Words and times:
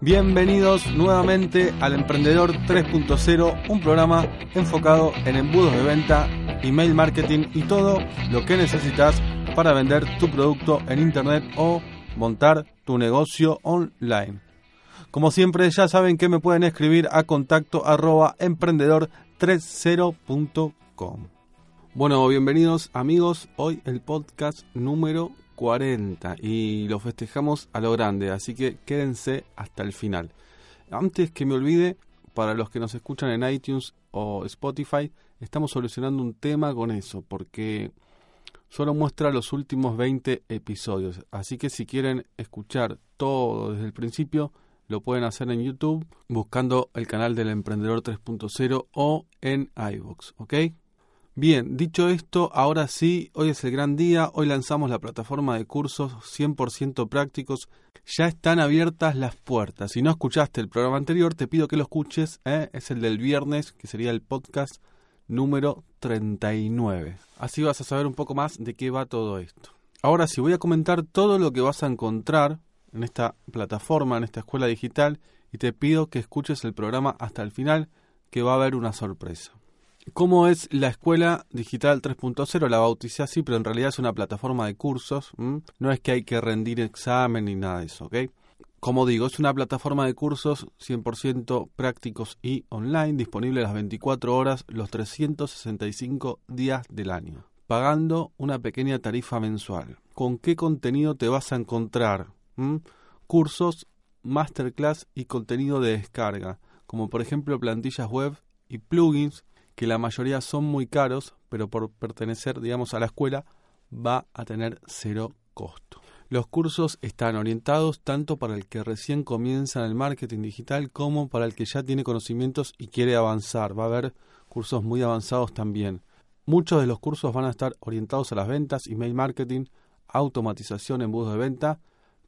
Bienvenidos 0.00 0.86
nuevamente 0.94 1.74
al 1.80 1.92
Emprendedor 1.92 2.52
3.0, 2.52 3.68
un 3.68 3.80
programa 3.80 4.28
enfocado 4.54 5.12
en 5.24 5.34
embudos 5.34 5.72
de 5.72 5.82
venta, 5.82 6.28
email 6.62 6.94
marketing 6.94 7.46
y 7.52 7.62
todo 7.62 7.98
lo 8.30 8.46
que 8.46 8.56
necesitas 8.56 9.20
para 9.56 9.72
vender 9.72 10.04
tu 10.20 10.30
producto 10.30 10.80
en 10.88 11.00
internet 11.00 11.42
o 11.56 11.82
montar 12.16 12.64
tu 12.84 12.96
negocio 12.96 13.58
online. 13.64 14.38
Como 15.10 15.32
siempre 15.32 15.68
ya 15.68 15.88
saben 15.88 16.16
que 16.16 16.28
me 16.28 16.38
pueden 16.38 16.62
escribir 16.62 17.08
a 17.10 17.24
contacto 17.24 17.84
arroba 17.84 18.36
emprendedor30.com. 18.38 21.26
Bueno, 21.94 22.28
bienvenidos 22.28 22.90
amigos, 22.92 23.48
hoy 23.56 23.82
el 23.84 24.00
podcast 24.00 24.64
número 24.74 25.32
40 25.58 26.36
y 26.40 26.86
lo 26.86 27.00
festejamos 27.00 27.68
a 27.72 27.80
lo 27.80 27.90
grande, 27.90 28.30
así 28.30 28.54
que 28.54 28.78
quédense 28.86 29.44
hasta 29.56 29.82
el 29.82 29.92
final. 29.92 30.30
Antes 30.88 31.32
que 31.32 31.46
me 31.46 31.54
olvide, 31.54 31.96
para 32.32 32.54
los 32.54 32.70
que 32.70 32.78
nos 32.78 32.94
escuchan 32.94 33.30
en 33.30 33.52
iTunes 33.52 33.92
o 34.12 34.44
Spotify, 34.44 35.10
estamos 35.40 35.72
solucionando 35.72 36.22
un 36.22 36.34
tema 36.34 36.72
con 36.72 36.92
eso, 36.92 37.22
porque 37.22 37.90
solo 38.68 38.94
muestra 38.94 39.32
los 39.32 39.52
últimos 39.52 39.96
20 39.96 40.44
episodios, 40.48 41.26
así 41.32 41.58
que 41.58 41.70
si 41.70 41.86
quieren 41.86 42.24
escuchar 42.36 43.00
todo 43.16 43.72
desde 43.72 43.86
el 43.86 43.92
principio, 43.92 44.52
lo 44.86 45.00
pueden 45.00 45.24
hacer 45.24 45.50
en 45.50 45.64
YouTube 45.64 46.06
buscando 46.28 46.88
el 46.94 47.08
canal 47.08 47.34
del 47.34 47.48
Emprendedor 47.48 48.04
3.0 48.04 48.86
o 48.92 49.26
en 49.40 49.72
iVoox, 49.74 50.34
¿ok? 50.36 50.54
Bien, 51.40 51.76
dicho 51.76 52.08
esto, 52.08 52.50
ahora 52.52 52.88
sí, 52.88 53.30
hoy 53.32 53.50
es 53.50 53.62
el 53.62 53.70
gran 53.70 53.94
día, 53.94 54.28
hoy 54.34 54.48
lanzamos 54.48 54.90
la 54.90 54.98
plataforma 54.98 55.56
de 55.56 55.66
cursos 55.66 56.14
100% 56.14 57.08
prácticos, 57.08 57.68
ya 58.04 58.26
están 58.26 58.58
abiertas 58.58 59.14
las 59.14 59.36
puertas. 59.36 59.92
Si 59.92 60.02
no 60.02 60.10
escuchaste 60.10 60.60
el 60.60 60.68
programa 60.68 60.96
anterior, 60.96 61.34
te 61.34 61.46
pido 61.46 61.68
que 61.68 61.76
lo 61.76 61.84
escuches, 61.84 62.40
¿eh? 62.44 62.70
es 62.72 62.90
el 62.90 63.00
del 63.00 63.18
viernes, 63.18 63.70
que 63.70 63.86
sería 63.86 64.10
el 64.10 64.20
podcast 64.20 64.82
número 65.28 65.84
39. 66.00 67.18
Así 67.38 67.62
vas 67.62 67.80
a 67.80 67.84
saber 67.84 68.08
un 68.08 68.14
poco 68.14 68.34
más 68.34 68.58
de 68.58 68.74
qué 68.74 68.90
va 68.90 69.06
todo 69.06 69.38
esto. 69.38 69.70
Ahora 70.02 70.26
sí, 70.26 70.40
voy 70.40 70.54
a 70.54 70.58
comentar 70.58 71.04
todo 71.04 71.38
lo 71.38 71.52
que 71.52 71.60
vas 71.60 71.84
a 71.84 71.86
encontrar 71.86 72.58
en 72.92 73.04
esta 73.04 73.36
plataforma, 73.52 74.16
en 74.16 74.24
esta 74.24 74.40
escuela 74.40 74.66
digital, 74.66 75.20
y 75.52 75.58
te 75.58 75.72
pido 75.72 76.08
que 76.08 76.18
escuches 76.18 76.64
el 76.64 76.74
programa 76.74 77.14
hasta 77.20 77.44
el 77.44 77.52
final, 77.52 77.90
que 78.28 78.42
va 78.42 78.54
a 78.54 78.56
haber 78.56 78.74
una 78.74 78.92
sorpresa. 78.92 79.52
¿Cómo 80.12 80.46
es 80.46 80.68
la 80.72 80.88
Escuela 80.88 81.46
Digital 81.50 82.00
3.0? 82.02 82.68
La 82.68 82.78
bauticé 82.78 83.22
así, 83.22 83.42
pero 83.42 83.56
en 83.56 83.64
realidad 83.64 83.88
es 83.88 83.98
una 83.98 84.12
plataforma 84.12 84.66
de 84.66 84.76
cursos. 84.76 85.32
No 85.36 85.90
es 85.92 86.00
que 86.00 86.12
hay 86.12 86.22
que 86.22 86.40
rendir 86.40 86.80
examen 86.80 87.46
ni 87.46 87.54
nada 87.54 87.80
de 87.80 87.86
eso, 87.86 88.06
¿ok? 88.06 88.16
Como 88.80 89.06
digo, 89.06 89.26
es 89.26 89.38
una 89.40 89.52
plataforma 89.52 90.06
de 90.06 90.14
cursos 90.14 90.66
100% 90.78 91.70
prácticos 91.74 92.38
y 92.42 92.64
online, 92.68 93.14
disponible 93.14 93.62
las 93.62 93.74
24 93.74 94.36
horas, 94.36 94.64
los 94.68 94.88
365 94.90 96.38
días 96.46 96.86
del 96.88 97.10
año, 97.10 97.44
pagando 97.66 98.32
una 98.36 98.60
pequeña 98.60 99.00
tarifa 99.00 99.40
mensual. 99.40 99.98
¿Con 100.14 100.38
qué 100.38 100.54
contenido 100.54 101.16
te 101.16 101.28
vas 101.28 101.52
a 101.52 101.56
encontrar? 101.56 102.28
Cursos, 103.26 103.88
masterclass 104.22 105.08
y 105.14 105.24
contenido 105.24 105.80
de 105.80 105.98
descarga, 105.98 106.60
como 106.86 107.10
por 107.10 107.20
ejemplo 107.20 107.58
plantillas 107.58 108.08
web 108.08 108.36
y 108.68 108.78
plugins 108.78 109.44
que 109.78 109.86
la 109.86 109.96
mayoría 109.96 110.40
son 110.40 110.64
muy 110.64 110.88
caros, 110.88 111.36
pero 111.48 111.68
por 111.68 111.88
pertenecer, 111.92 112.60
digamos, 112.60 112.94
a 112.94 112.98
la 112.98 113.06
escuela 113.06 113.44
va 113.92 114.26
a 114.34 114.44
tener 114.44 114.80
cero 114.88 115.36
costo. 115.54 116.00
Los 116.28 116.48
cursos 116.48 116.98
están 117.00 117.36
orientados 117.36 118.00
tanto 118.00 118.38
para 118.38 118.56
el 118.56 118.66
que 118.66 118.82
recién 118.82 119.22
comienza 119.22 119.78
en 119.78 119.86
el 119.86 119.94
marketing 119.94 120.42
digital 120.42 120.90
como 120.90 121.28
para 121.28 121.44
el 121.44 121.54
que 121.54 121.64
ya 121.64 121.84
tiene 121.84 122.02
conocimientos 122.02 122.72
y 122.76 122.88
quiere 122.88 123.14
avanzar. 123.14 123.78
Va 123.78 123.84
a 123.84 123.86
haber 123.86 124.14
cursos 124.48 124.82
muy 124.82 125.00
avanzados 125.02 125.54
también. 125.54 126.02
Muchos 126.44 126.80
de 126.80 126.88
los 126.88 126.98
cursos 126.98 127.32
van 127.32 127.44
a 127.44 127.50
estar 127.50 127.76
orientados 127.78 128.32
a 128.32 128.34
las 128.34 128.48
ventas, 128.48 128.88
email 128.88 129.14
marketing, 129.14 129.66
automatización, 130.08 131.02
embudos 131.02 131.34
de 131.34 131.38
venta, 131.38 131.78